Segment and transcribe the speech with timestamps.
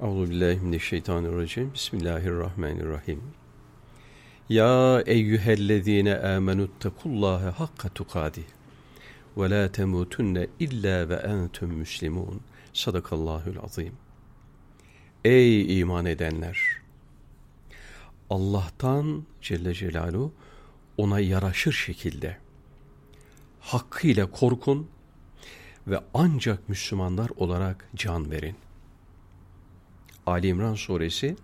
[0.00, 1.74] Euzubillahimineşşeytanirracim.
[1.74, 3.22] Bismillahirrahmanirrahim.
[4.48, 8.44] Ya eyyühellezine amenuttekullâhe hakka tukâdih
[9.36, 12.40] ve la temutunne illa ve entüm müslimun.
[12.72, 13.92] Sadakallahül azim.
[15.24, 16.58] Ey iman edenler!
[18.30, 20.32] Allah'tan Celle Celaluhu
[20.96, 22.36] ona yaraşır şekilde
[23.60, 24.88] hakkıyla korkun
[25.86, 28.56] ve ancak Müslümanlar olarak can verin.
[30.28, 31.36] Ali İmran suresi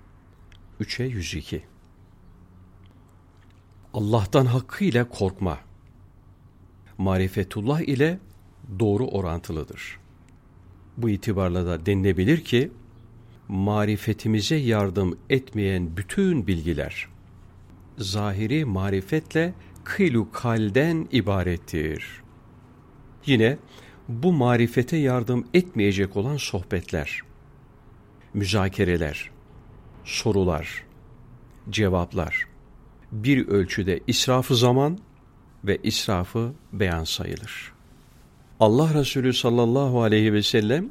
[0.80, 1.62] 3'e 102
[3.94, 5.58] Allah'tan hakkıyla korkma,
[6.98, 8.18] marifetullah ile
[8.78, 9.98] doğru orantılıdır.
[10.96, 12.70] Bu itibarla da denilebilir ki,
[13.48, 17.08] marifetimize yardım etmeyen bütün bilgiler,
[17.98, 19.54] zahiri marifetle
[19.84, 22.22] kıylu kalden ibarettir.
[23.26, 23.58] Yine
[24.08, 27.22] bu marifete yardım etmeyecek olan sohbetler,
[28.34, 29.30] müzakereler,
[30.04, 30.84] sorular,
[31.70, 32.46] cevaplar
[33.12, 34.98] bir ölçüde israfı zaman
[35.64, 37.72] ve israfı beyan sayılır.
[38.60, 40.90] Allah Resulü sallallahu aleyhi ve sellem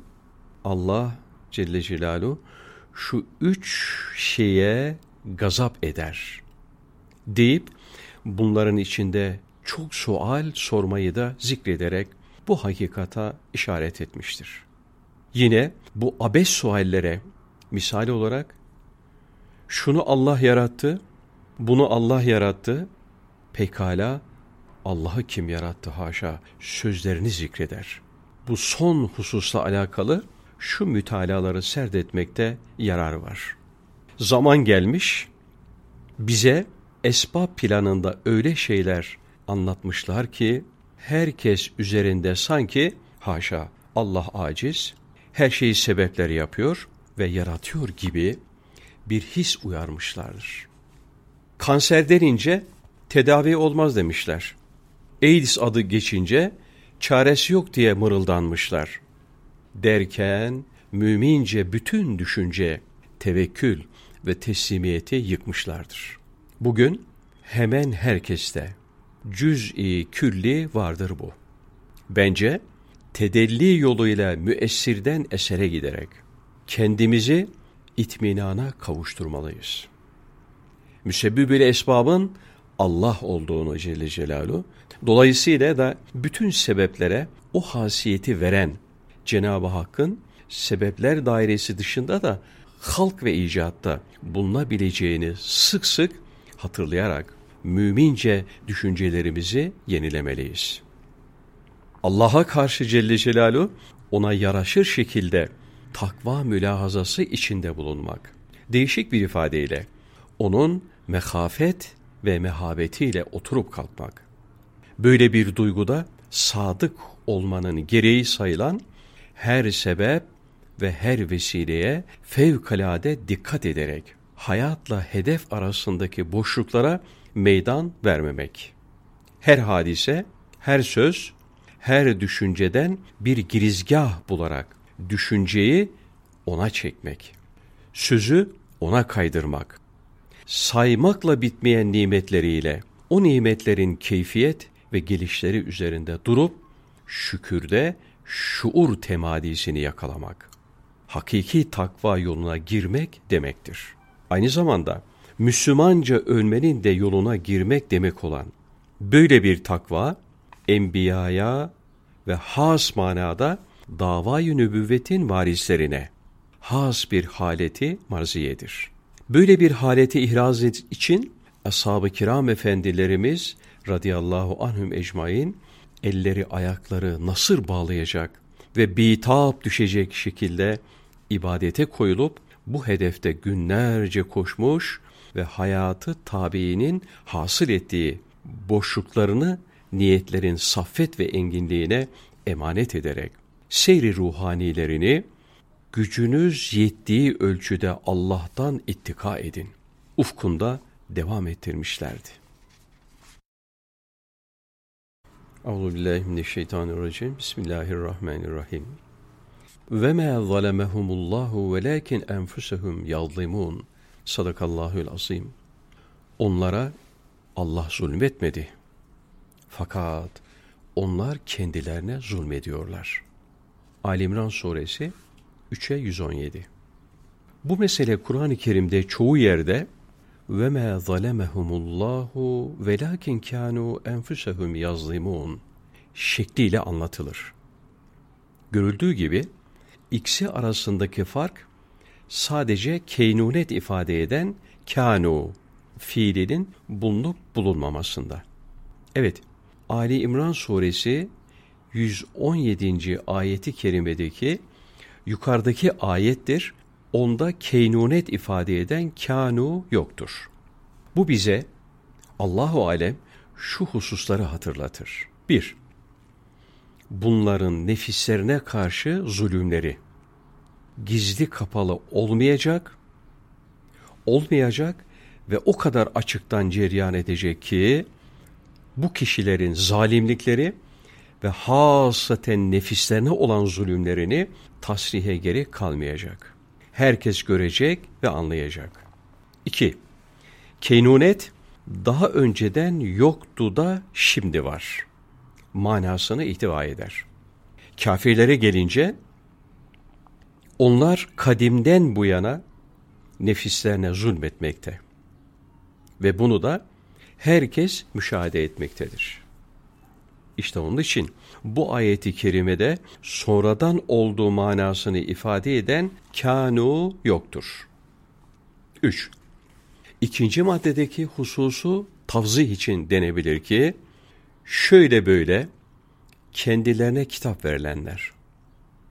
[0.66, 1.16] Allah
[1.52, 2.39] Celle Celaluhu
[2.94, 6.41] şu üç şeye gazap eder
[7.28, 7.67] deyip
[8.25, 12.07] bunların içinde çok sual sormayı da zikrederek
[12.47, 14.63] bu hakikata işaret etmiştir.
[15.33, 17.22] Yine bu abes suallere
[17.73, 18.55] misali olarak
[19.67, 21.02] şunu Allah yarattı,
[21.59, 22.88] bunu Allah yarattı,
[23.53, 24.21] pekala
[24.85, 28.01] Allah'ı kim yarattı haşa sözlerini zikreder.
[28.47, 30.23] Bu son hususla alakalı
[30.59, 33.55] şu mütalaları serdetmekte yarar var.
[34.17, 35.27] Zaman gelmiş,
[36.19, 36.66] bize
[37.03, 40.66] esbab planında öyle şeyler anlatmışlar ki,
[40.97, 44.94] herkes üzerinde sanki haşa Allah aciz,
[45.33, 48.38] her şeyi sebepleri yapıyor ve yaratıyor gibi
[49.06, 50.67] bir his uyarmışlardır.
[51.58, 52.64] Kanser denince
[53.09, 54.56] tedavi olmaz demişler.
[55.23, 56.52] AIDS adı geçince
[57.00, 59.02] çaresi yok diye mırıldanmışlar.
[59.75, 62.81] Derken mümince bütün düşünce,
[63.19, 63.81] tevekkül
[64.25, 66.18] ve teslimiyeti yıkmışlardır.
[66.59, 67.06] Bugün
[67.41, 68.75] hemen herkeste
[69.29, 71.31] cüz'i külli vardır bu.
[72.09, 72.62] Bence
[73.13, 76.22] tedelli yoluyla müessirden esere giderek
[76.68, 77.47] kendimizi
[77.97, 79.88] itminana kavuşturmalıyız.
[81.06, 82.31] Müsebbibül esbabın
[82.79, 84.66] Allah olduğunu Celle Celaluhu,
[85.06, 88.72] dolayısıyla da bütün sebeplere o hasiyeti veren
[89.25, 90.19] Cenab-ı Hakk'ın
[90.50, 92.40] sebepler dairesi dışında da
[92.79, 96.12] halk ve icatta bulunabileceğini sık sık
[96.57, 100.81] hatırlayarak mümince düşüncelerimizi yenilemeliyiz.
[102.03, 103.72] Allah'a karşı Celle Celaluhu
[104.12, 105.50] ona yaraşır şekilde
[105.93, 108.35] takva mülahazası içinde bulunmak.
[108.69, 109.87] Değişik bir ifadeyle
[110.39, 111.95] onun mehafet
[112.25, 114.25] ve mehabetiyle oturup kalkmak.
[114.99, 116.95] Böyle bir duyguda sadık
[117.27, 118.81] olmanın gereği sayılan
[119.33, 120.23] her sebep
[120.81, 124.03] ve her vesileye fevkalade dikkat ederek
[124.35, 126.99] hayatla hedef arasındaki boşluklara
[127.35, 128.73] meydan vermemek.
[129.39, 130.25] Her hadise,
[130.59, 131.33] her söz,
[131.79, 135.91] her düşünceden bir girizgah bularak düşünceyi
[136.45, 137.35] ona çekmek.
[137.93, 138.49] Sözü
[138.81, 139.79] ona kaydırmak.
[140.45, 146.53] Saymakla bitmeyen nimetleriyle o nimetlerin keyfiyet ve gelişleri üzerinde durup
[147.07, 147.95] şükürde
[148.25, 150.49] şuur temadisini yakalamak.
[151.07, 153.79] Hakiki takva yoluna girmek demektir.
[154.29, 155.01] Aynı zamanda
[155.39, 158.45] Müslümanca ölmenin de yoluna girmek demek olan
[159.01, 160.15] böyle bir takva
[160.67, 161.73] enbiyaya
[162.27, 163.59] ve has manada
[163.99, 166.09] davayı nübüvvetin varislerine
[166.59, 168.91] has bir haleti marziyedir.
[169.29, 171.33] Böyle bir haleti ihraz için
[171.66, 173.55] ashab-ı kiram efendilerimiz
[173.88, 175.57] radıyallahu anhüm ecmain
[176.03, 178.31] elleri ayakları nasır bağlayacak
[178.77, 180.79] ve bitap düşecek şekilde
[181.29, 185.02] ibadete koyulup bu hedefte günlerce koşmuş
[185.35, 188.19] ve hayatı tabiinin hasıl ettiği
[188.69, 189.59] boşluklarını
[189.93, 192.08] niyetlerin saffet ve enginliğine
[192.47, 193.42] emanet ederek
[193.73, 195.23] seyri ruhanilerini
[195.91, 199.70] gücünüz yettiği ölçüde Allah'tan ittika edin.
[200.17, 200.79] Ufkunda
[201.09, 202.29] devam ettirmişlerdi.
[205.66, 207.37] Euzubillahimineşşeytanirracim.
[207.37, 208.85] Bismillahirrahmanirrahim.
[209.91, 213.84] Ve ma zalemehumullahu velakin enfusehum yazlimun.
[214.25, 215.53] Sadakallahül azim.
[216.40, 216.91] Onlara
[217.55, 218.67] Allah zulmetmedi.
[219.70, 220.29] Fakat
[220.96, 223.33] onlar kendilerine zulmediyorlar.
[224.03, 225.11] Ali İmran suresi
[225.72, 226.67] 3'e 117
[227.64, 229.88] Bu mesele Kur'an-ı Kerim'de çoğu yerde
[230.50, 235.59] ve me zalemehumullahu velakin kanu enfusehum yazlimun
[236.14, 237.53] şekliyle anlatılır.
[238.72, 239.46] Görüldüğü gibi
[240.11, 241.67] ikisi arasındaki fark
[242.28, 244.56] sadece keynunet ifade eden
[244.94, 245.52] kanu
[245.97, 248.44] fiilinin bulunup bulunmamasında.
[249.16, 249.41] Evet,
[249.90, 251.29] Ali İmran suresi
[251.93, 253.19] 117.
[253.28, 254.59] ayeti kerimedeki
[255.25, 256.74] yukarıdaki ayettir.
[257.13, 260.50] Onda keynunet ifade eden kanu yoktur.
[261.15, 261.65] Bu bize
[262.39, 263.15] Allahu alem
[263.57, 265.27] şu hususları hatırlatır.
[265.50, 265.75] 1.
[267.12, 269.98] Bunların nefislerine karşı zulümleri
[271.05, 272.98] gizli kapalı olmayacak,
[274.25, 275.05] olmayacak
[275.50, 278.05] ve o kadar açıktan ceryan edecek ki
[278.98, 280.74] bu kişilerin zalimlikleri
[281.43, 284.48] ve hasaten nefislerine olan zulümlerini
[284.81, 286.53] tasrihe gerek kalmayacak.
[286.91, 288.91] Herkes görecek ve anlayacak.
[289.65, 289.98] 2.
[290.81, 291.51] Keynunet
[292.05, 295.05] daha önceden yoktu da şimdi var.
[295.74, 297.25] Manasını ihtiva eder.
[298.03, 299.15] Kafirlere gelince
[300.79, 302.62] onlar kadimden bu yana
[303.39, 305.00] nefislerine zulmetmekte.
[306.22, 306.86] Ve bunu da
[307.38, 309.42] herkes müşahede etmektedir.
[310.58, 311.29] İşte onun için
[311.63, 317.88] bu ayeti kerimede sonradan olduğu manasını ifade eden kanu yoktur.
[319.03, 319.29] 3.
[320.22, 323.94] İkinci maddedeki hususu tavzih için denebilir ki,
[324.65, 325.67] şöyle böyle
[326.51, 328.32] kendilerine kitap verilenler,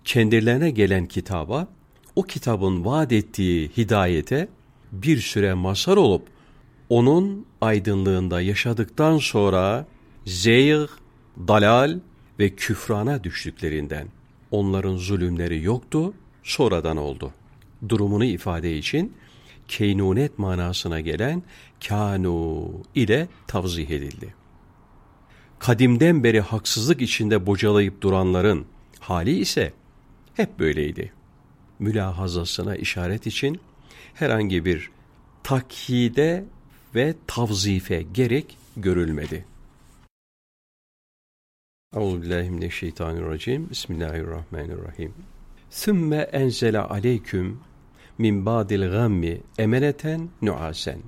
[0.04, 1.68] kendilerine gelen kitaba,
[2.16, 4.48] o kitabın vaat ettiği hidayete
[4.92, 6.26] bir süre mazhar olup,
[6.88, 9.86] onun aydınlığında yaşadıktan sonra
[10.26, 10.88] zeyg,
[11.38, 11.98] dalal
[12.38, 14.08] ve küfrana düştüklerinden
[14.50, 17.32] onların zulümleri yoktu, sonradan oldu.
[17.88, 19.12] Durumunu ifade için
[19.68, 21.42] keynunet manasına gelen
[21.88, 24.34] kanu ile tavzih edildi.
[25.58, 28.66] Kadimden beri haksızlık içinde bocalayıp duranların
[29.00, 29.72] hali ise
[30.34, 31.12] hep böyleydi.
[31.78, 33.60] Mülahazasına işaret için
[34.14, 34.90] herhangi bir
[35.42, 36.44] takhide
[36.94, 39.44] ve tavzife gerek görülmedi.
[41.96, 43.70] Euzubillahimineşşeytanirracim.
[43.70, 45.14] Bismillahirrahmanirrahim.
[45.70, 47.58] Sümme enzele aleyküm
[48.18, 50.98] min badil gammi emeneten nuasen.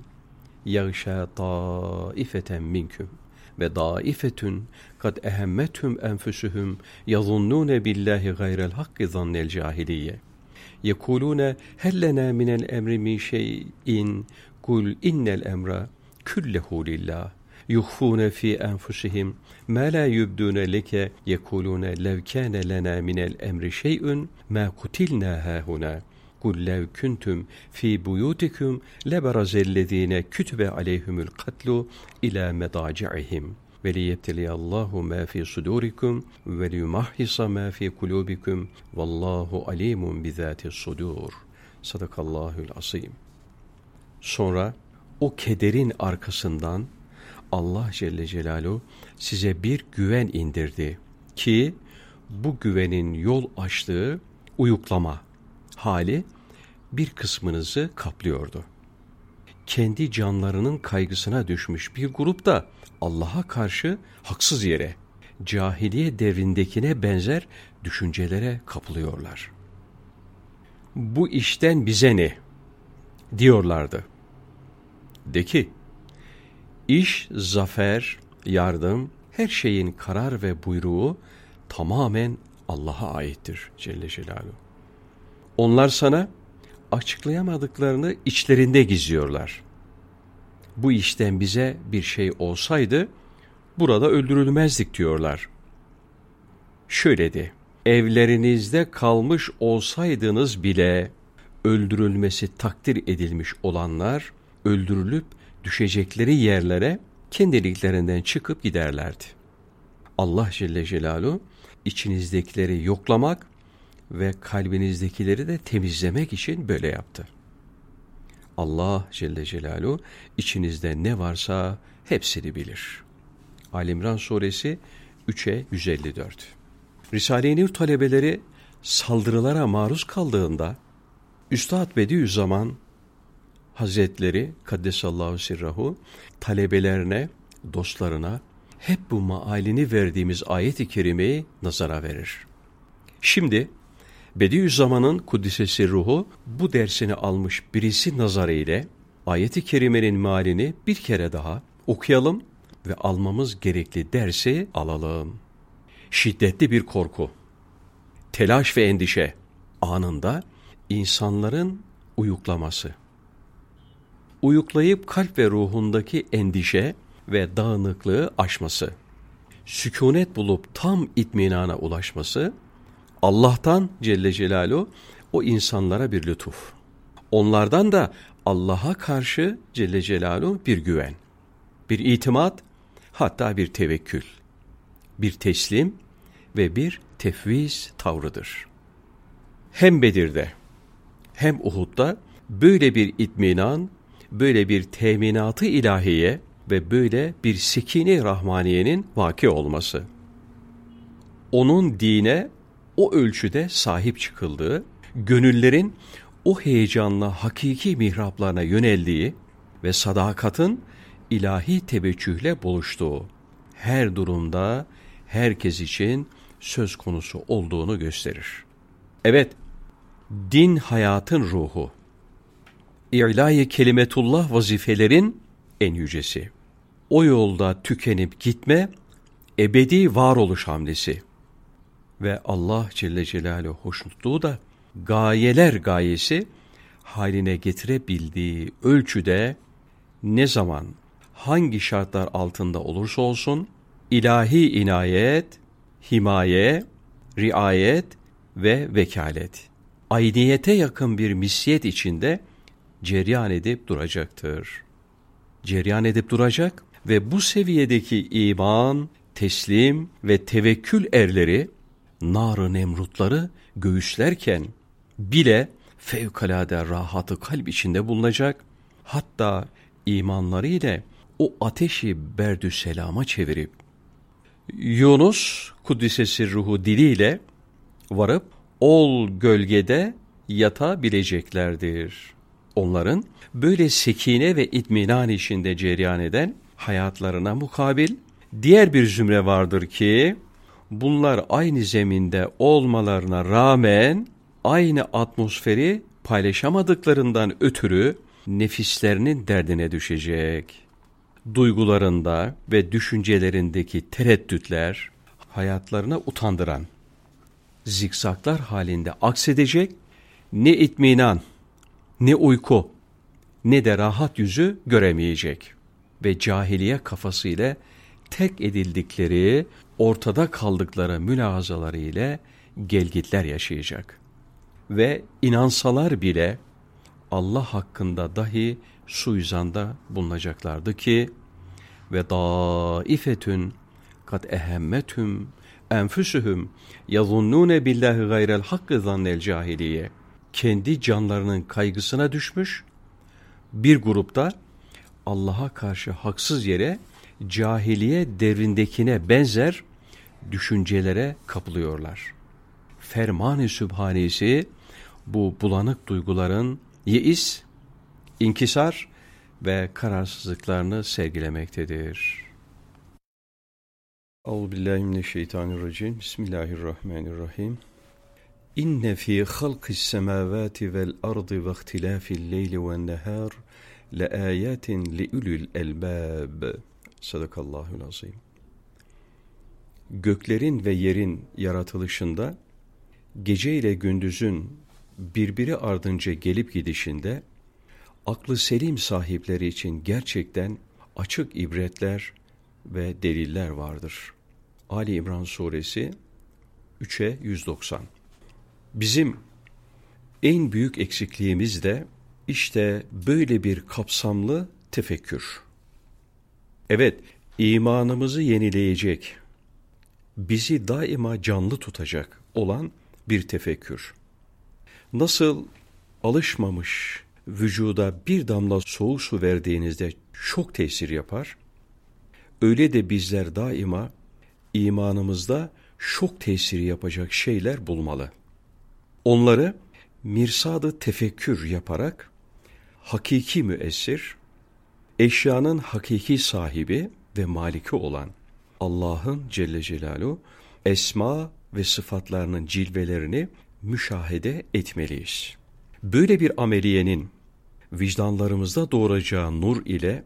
[0.65, 3.09] Yağşa taifeten minküm
[3.59, 4.63] ve daifetun
[4.99, 6.77] kad ehemmetüm enfüsühüm
[7.07, 10.15] yazunnune billahi gayrel hakki zannel cahiliye.
[10.83, 14.25] Yekulune hellena minel emri min şeyin
[14.61, 15.89] kul innel emra
[16.25, 17.31] küllehu lillah
[17.69, 19.35] yuhfune fi enfusihim
[19.67, 26.01] ma la yubdune leke yekulune lev kâne lena minel emri şey'ün ma kutilna hâhuna
[26.41, 28.81] kul lev kuntum fi buyutikum
[29.11, 31.87] leberazellezine kütübe aleyhimul katlu
[32.21, 40.71] ila medaci'ihim ve liyebteliyallahu ma fi sudurikum ve liyumahhisa ma fi kulubikum vallahu alimun bizati
[40.71, 41.33] sudur.
[41.81, 43.11] Sadakallahul asim.
[44.21, 44.73] Sonra
[45.19, 46.85] o kederin arkasından
[47.51, 48.81] Allah Celle Celaluhu
[49.17, 50.99] size bir güven indirdi
[51.35, 51.75] ki
[52.29, 54.19] bu güvenin yol açtığı
[54.57, 55.21] uyuklama
[55.75, 56.23] hali
[56.91, 58.63] bir kısmınızı kaplıyordu.
[59.65, 62.65] Kendi canlarının kaygısına düşmüş bir grup da
[63.01, 64.95] Allah'a karşı haksız yere
[65.43, 67.47] cahiliye devrindekine benzer
[67.83, 69.51] düşüncelere kapılıyorlar.
[70.95, 72.37] Bu işten bize ne?
[73.37, 74.05] diyorlardı.
[75.25, 75.69] De ki,
[76.87, 81.17] iş, zafer, yardım, her şeyin karar ve buyruğu
[81.69, 82.37] tamamen
[82.67, 84.55] Allah'a aittir Celle Celaluhu.
[85.57, 86.27] Onlar sana
[86.91, 89.63] açıklayamadıklarını içlerinde gizliyorlar.
[90.77, 93.07] Bu işten bize bir şey olsaydı
[93.79, 95.49] burada öldürülmezdik diyorlar.
[96.87, 97.51] Şöyle de,
[97.85, 101.11] evlerinizde kalmış olsaydınız bile
[101.63, 104.33] öldürülmesi takdir edilmiş olanlar
[104.65, 105.25] öldürülüp
[105.65, 106.99] düşecekleri yerlere
[107.31, 109.23] kendiliklerinden çıkıp giderlerdi.
[110.17, 111.41] Allah Celle Celaluhu
[111.85, 113.47] içinizdekileri yoklamak
[114.11, 117.27] ve kalbinizdekileri de temizlemek için böyle yaptı.
[118.57, 119.99] Allah Celle Celaluhu
[120.37, 123.03] içinizde ne varsa hepsini bilir.
[123.73, 124.79] Alimran suresi
[125.29, 126.47] 3'e 154
[127.13, 128.41] Risale-i Nur talebeleri
[128.81, 130.75] saldırılara maruz kaldığında
[131.51, 132.73] Üstad Bediüzzaman
[133.75, 135.97] Hazretleri Kaddesallahu Sirrahu
[136.39, 137.29] talebelerine,
[137.73, 138.41] dostlarına
[138.79, 142.45] hep bu maalini verdiğimiz ayet-i kerimeyi nazara verir.
[143.21, 143.69] Şimdi
[144.35, 148.87] Bediüzzaman'ın Kuddisesi ruhu bu dersini almış birisi nazarı ile
[149.27, 152.43] ayeti kerimenin malini bir kere daha okuyalım
[152.87, 155.39] ve almamız gerekli dersi alalım.
[156.11, 157.31] Şiddetli bir korku,
[158.31, 159.33] telaş ve endişe
[159.81, 160.43] anında
[160.89, 161.81] insanların
[162.17, 162.95] uyuklaması.
[164.41, 166.95] Uyuklayıp kalp ve ruhundaki endişe
[167.27, 168.93] ve dağınıklığı aşması.
[169.65, 172.53] Sükunet bulup tam itminana ulaşması,
[173.21, 174.89] Allah'tan Celle Celaluhu
[175.33, 176.73] o insanlara bir lütuf.
[177.31, 178.13] Onlardan da
[178.45, 181.13] Allah'a karşı Celle Celaluhu bir güven,
[181.89, 182.63] bir itimat,
[183.11, 184.23] hatta bir tevekkül,
[185.19, 185.95] bir teslim
[186.57, 188.65] ve bir tefviz tavrıdır.
[189.71, 190.51] Hem Bedir'de
[191.33, 192.17] hem Uhud'da
[192.49, 193.89] böyle bir itminan,
[194.39, 196.39] böyle bir teminatı ilahiye
[196.71, 200.03] ve böyle bir sekine rahmaniyenin vaki olması.
[201.51, 202.49] Onun dine
[202.97, 204.83] o ölçüde sahip çıkıldığı,
[205.15, 205.95] gönüllerin
[206.45, 209.35] o heyecanla hakiki mihraplarına yöneldiği
[209.83, 210.81] ve sadakatın
[211.29, 213.25] ilahi teveccühle buluştuğu
[213.73, 214.85] her durumda
[215.27, 216.27] herkes için
[216.59, 218.63] söz konusu olduğunu gösterir.
[219.25, 219.51] Evet,
[220.51, 221.91] din hayatın ruhu.
[223.15, 225.41] İlahi kelimetullah vazifelerin
[225.81, 226.49] en yücesi.
[227.09, 228.89] O yolda tükenip gitme,
[229.59, 231.21] ebedi varoluş hamlesi.
[232.21, 234.59] Ve Allah Celle Celaluhu hoşnutluğu da
[235.05, 236.47] gayeler gayesi
[237.03, 239.55] haline getirebildiği ölçüde
[240.23, 240.85] ne zaman,
[241.33, 243.67] hangi şartlar altında olursa olsun,
[244.11, 245.45] ilahi inayet,
[246.11, 246.83] himaye,
[247.37, 248.05] riayet
[248.57, 249.67] ve vekalet,
[250.09, 252.39] ayniyete yakın bir misiyet içinde
[253.05, 254.83] ceryan edip duracaktır.
[255.63, 261.69] Ceryan edip duracak ve bu seviyedeki iman, teslim ve tevekkül erleri,
[262.21, 264.65] nar nemrutları göğüslerken
[265.19, 268.63] bile fevkalade rahatı kalp içinde bulunacak,
[269.03, 269.67] hatta
[270.05, 271.03] imanları ile
[271.39, 273.71] o ateşi berdü selama çevirip,
[274.73, 277.39] Yunus Kuddisesi ruhu diliyle
[278.11, 278.45] varıp
[278.79, 280.13] ol gölgede
[280.47, 282.34] yatabileceklerdir.
[282.75, 288.09] Onların böyle sekine ve itminan içinde cereyan eden hayatlarına mukabil
[288.61, 290.35] diğer bir zümre vardır ki
[290.91, 294.27] bunlar aynı zeminde olmalarına rağmen
[294.63, 298.17] aynı atmosferi paylaşamadıklarından ötürü
[298.47, 300.81] nefislerinin derdine düşecek.
[301.53, 305.09] Duygularında ve düşüncelerindeki tereddütler
[305.49, 306.85] hayatlarına utandıran,
[307.85, 309.91] zikzaklar halinde aksedecek,
[310.53, 311.41] ne itminan,
[312.19, 312.91] ne uyku,
[313.63, 315.73] ne de rahat yüzü göremeyecek
[316.23, 317.75] ve cahiliye kafasıyla
[318.29, 319.67] tek edildikleri,
[319.97, 322.39] ortada kaldıkları mülahazaları ile
[322.87, 324.19] gelgitler yaşayacak.
[324.89, 326.57] Ve inansalar bile
[327.31, 331.29] Allah hakkında dahi suizanda bulunacaklardı ki
[332.11, 333.73] ve daifetün
[334.25, 335.47] kat ehemmetüm
[335.91, 336.69] enfüsühüm
[337.07, 340.09] yazunnune billahi gayrel hakkı zannel cahiliye
[340.55, 342.83] kendi canlarının kaygısına düşmüş
[343.73, 344.51] bir grupta
[345.25, 346.99] Allah'a karşı haksız yere
[347.47, 349.83] cahiliye devrindekine benzer
[350.51, 352.33] düşüncelere kapılıyorlar.
[352.99, 354.67] Ferman-ı Sübhanesi
[355.27, 357.63] bu bulanık duyguların yeis,
[358.39, 359.09] inkisar
[359.61, 362.45] ve kararsızlıklarını sergilemektedir.
[364.47, 366.19] Euzubillahimineşşeytanirracim.
[366.19, 367.77] Bismillahirrahmanirrahim.
[368.75, 373.51] İnne fî halqis semâvâti vel ardı ve ihtilâfil leyli ve nehâr
[374.19, 376.63] le âyâtin li ulul elbâb.
[377.21, 378.33] Sadakallahul azim.
[380.09, 382.57] Göklerin ve yerin yaratılışında
[383.43, 384.79] gece ile gündüzün
[385.17, 387.43] birbiri ardınca gelip gidişinde
[388.25, 390.77] aklı selim sahipleri için gerçekten
[391.15, 392.33] açık ibretler
[392.85, 394.33] ve deliller vardır.
[394.89, 396.13] Ali İmran Suresi
[397.01, 398.14] 3'e 190
[398.95, 399.37] Bizim
[400.43, 402.05] en büyük eksikliğimiz de
[402.47, 405.61] işte böyle bir kapsamlı tefekkür.
[406.89, 407.19] Evet,
[407.57, 409.35] imanımızı yenileyecek,
[410.37, 412.91] bizi daima canlı tutacak olan
[413.29, 414.13] bir tefekkür.
[415.13, 415.65] Nasıl
[416.23, 421.57] alışmamış vücuda bir damla soğuk su verdiğinizde çok tesir yapar,
[422.61, 424.11] öyle de bizler daima
[424.73, 428.31] imanımızda şok tesiri yapacak şeyler bulmalı.
[429.25, 429.75] Onları
[430.23, 432.31] mirsadı tefekkür yaparak
[433.03, 434.35] hakiki müessir,
[435.19, 438.29] eşyanın hakiki sahibi ve maliki olan
[438.79, 440.39] Allah'ın Celle Celaluhu
[440.85, 443.47] esma ve sıfatlarının cilvelerini
[443.81, 445.55] müşahede etmeliyiz.
[446.03, 447.29] Böyle bir ameliyenin
[447.93, 450.23] vicdanlarımızda doğuracağı nur ile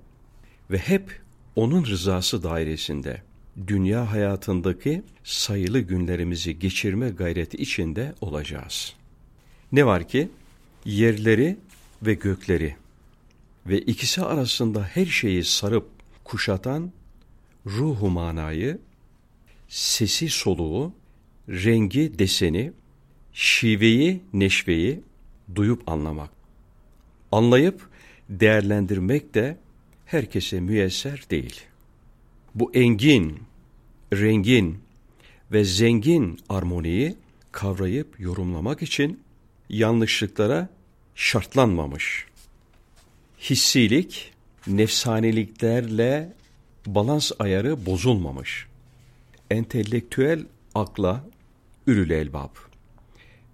[0.71, 1.21] ve hep
[1.55, 3.21] onun rızası dairesinde
[3.67, 8.93] dünya hayatındaki sayılı günlerimizi geçirme gayreti içinde olacağız.
[9.71, 10.29] Ne var ki
[10.85, 11.57] yerleri
[12.01, 12.75] ve gökleri
[13.67, 15.89] ve ikisi arasında her şeyi sarıp
[16.23, 16.91] kuşatan
[17.65, 18.79] ruhu manayı,
[19.67, 20.93] sesi soluğu,
[21.49, 22.71] rengi deseni,
[23.33, 25.01] şiveyi neşveyi
[25.55, 26.29] duyup anlamak.
[27.31, 27.89] Anlayıp
[28.29, 29.57] değerlendirmek de
[30.05, 31.61] herkese müyesser değil.
[32.55, 33.39] Bu engin,
[34.13, 34.79] rengin
[35.51, 37.15] ve zengin armoniyi
[37.51, 39.19] kavrayıp yorumlamak için
[39.69, 40.69] yanlışlıklara
[41.15, 42.25] şartlanmamış.
[43.39, 44.33] Hissilik,
[44.67, 46.33] nefsaniliklerle
[46.85, 48.67] balans ayarı bozulmamış.
[49.51, 51.25] Entelektüel akla
[51.87, 52.55] ürül elbab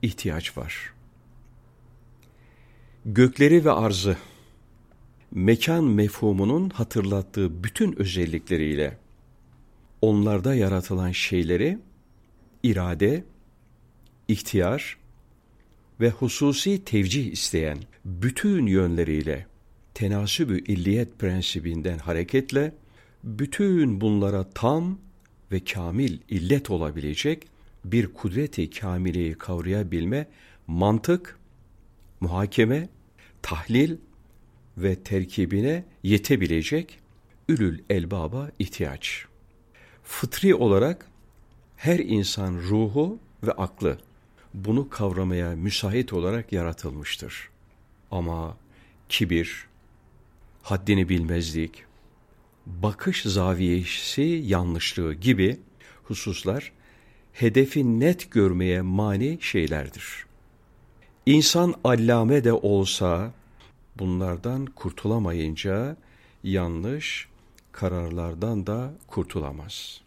[0.02, 0.94] ihtiyaç var.
[3.06, 4.18] Gökleri ve arzı
[5.32, 8.98] mekan mefhumunun hatırlattığı bütün özellikleriyle
[10.06, 11.78] onlarda yaratılan şeyleri
[12.64, 13.24] irade,
[14.28, 14.98] ihtiyar
[16.00, 19.46] ve hususi tevcih isteyen bütün yönleriyle
[19.94, 22.76] tenasübü illiyet prensibinden hareketle
[23.24, 25.00] bütün bunlara tam
[25.52, 27.48] ve kamil illet olabilecek
[27.86, 30.28] bir kudreti kamileyi kavrayabilme
[30.68, 31.40] mantık,
[32.20, 32.90] muhakeme,
[33.42, 33.98] tahlil
[34.78, 37.00] ve terkibine yetebilecek
[37.50, 39.26] ülül elbaba ihtiyaç.
[40.06, 41.06] Fıtri olarak
[41.78, 43.98] her insan ruhu ve aklı
[44.54, 47.50] bunu kavramaya müsait olarak yaratılmıştır.
[48.12, 48.58] Ama
[49.10, 49.68] kibir,
[50.64, 51.84] haddini bilmezlik,
[52.66, 55.60] bakış zaviyesi yanlışlığı gibi
[56.04, 56.72] hususlar
[57.34, 60.26] hedefi net görmeye mani şeylerdir.
[61.26, 63.32] İnsan allame de olsa
[64.00, 65.98] bunlardan kurtulamayınca
[66.44, 67.28] yanlış
[67.76, 70.05] kararlardan da kurtulamaz.